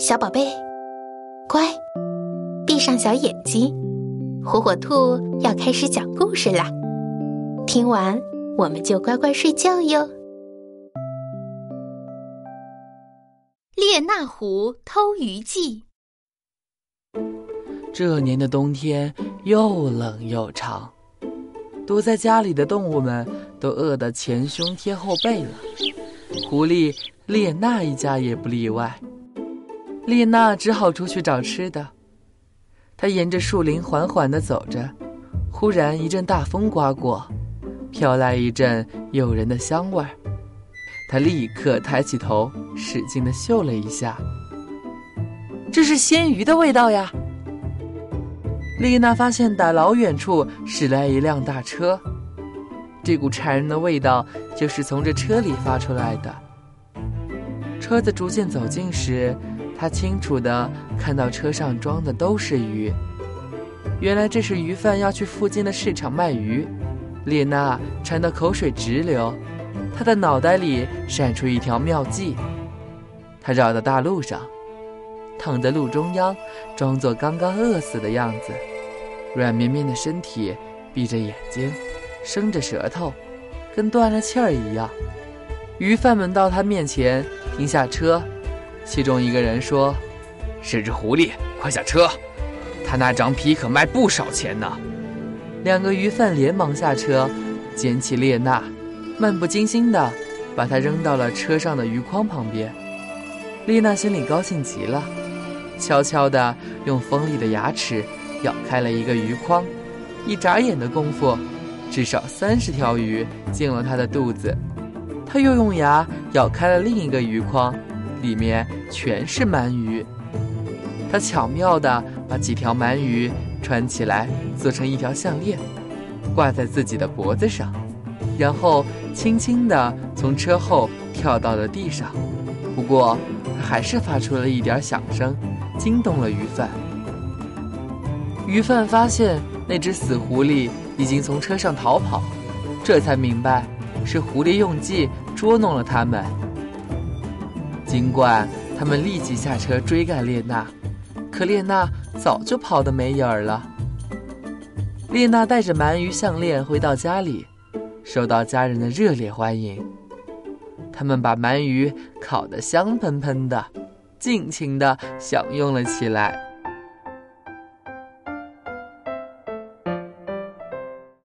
[0.00, 0.46] 小宝贝，
[1.46, 1.62] 乖，
[2.66, 3.70] 闭上小眼睛，
[4.42, 6.70] 火火兔要开始讲故事啦。
[7.66, 8.18] 听完
[8.56, 10.08] 我们就乖乖睡觉哟。
[13.76, 15.82] 列那狐偷鱼记。
[17.92, 19.14] 这年的冬天
[19.44, 20.90] 又冷又长，
[21.86, 23.28] 躲在家里的动物们
[23.60, 25.50] 都饿得前胸贴后背了。
[26.48, 26.96] 狐狸
[27.26, 28.98] 列娜一家也不例外。
[30.06, 31.86] 丽娜只好出去找吃的。
[32.96, 34.88] 她沿着树林缓缓地走着，
[35.50, 37.26] 忽然一阵大风刮过。
[37.90, 40.10] 飘来一阵诱人的香味儿，
[41.08, 44.16] 她立刻抬起头，使劲的嗅了一下。
[45.72, 47.12] 这是鲜鱼的味道呀！
[48.78, 52.00] 丽娜发现打老远处驶来一辆大车，
[53.02, 54.24] 这股馋人的味道
[54.56, 56.34] 就是从这车里发出来的。
[57.80, 59.36] 车子逐渐走近时，
[59.80, 62.92] 他清楚的看到车上装的都是鱼，
[63.98, 66.68] 原来这是鱼贩要去附近的市场卖鱼。
[67.24, 69.34] 列娜馋得口水直流，
[69.96, 72.36] 她的脑袋里闪出一条妙计。
[73.40, 74.42] 她绕到大路上，
[75.38, 76.36] 躺在路中央，
[76.76, 78.52] 装作刚刚饿死的样子，
[79.34, 80.54] 软绵绵的身体，
[80.92, 81.72] 闭着眼睛，
[82.22, 83.14] 伸着舌头，
[83.74, 84.90] 跟断了气儿一样。
[85.78, 87.24] 鱼贩们到他面前
[87.56, 88.22] 停下车，
[88.90, 89.94] 其中一个人说
[90.60, 92.10] ：“是只狐狸，快下车！
[92.84, 94.76] 他那张皮可卖不少钱呢。”
[95.62, 97.30] 两个鱼贩连忙下车，
[97.76, 98.60] 捡起列娜，
[99.16, 100.10] 漫不经心地
[100.56, 102.74] 把她扔到了车上的鱼筐旁边。
[103.64, 105.04] 列娜心里高兴极了，
[105.78, 106.52] 悄悄地
[106.84, 108.02] 用锋利的牙齿
[108.42, 109.64] 咬开了一个鱼筐，
[110.26, 111.38] 一眨眼的功夫，
[111.92, 114.52] 至少三十条鱼进了她的肚子。
[115.24, 117.72] 她又用牙咬开了另一个鱼筐，
[118.22, 120.04] 里面全是鳗鱼。
[121.10, 123.30] 他巧妙地把几条鳗鱼。
[123.62, 125.58] 穿起来做成一条项链，
[126.34, 127.70] 挂在自己的脖子上，
[128.38, 128.84] 然后
[129.14, 132.10] 轻轻地从车后跳到了地上。
[132.74, 133.18] 不过，
[133.62, 135.36] 还是发出了一点响声，
[135.78, 136.70] 惊动了鱼贩。
[138.46, 142.22] 鱼贩发现那只死狐狸已经从车上逃跑，
[142.82, 143.66] 这才明白
[144.06, 145.06] 是狐狸用计
[145.36, 146.24] 捉弄了他们。
[147.90, 150.64] 尽管他们立即下车追赶列娜。
[151.28, 151.88] 可列娜
[152.22, 153.68] 早就跑得没影儿了。
[155.08, 157.44] 列娜带着鳗鱼项链回到家里，
[158.04, 159.84] 受到家人的热烈欢迎。
[160.92, 163.66] 他们把鳗鱼烤得香喷喷的，
[164.20, 166.40] 尽情地享用了起来。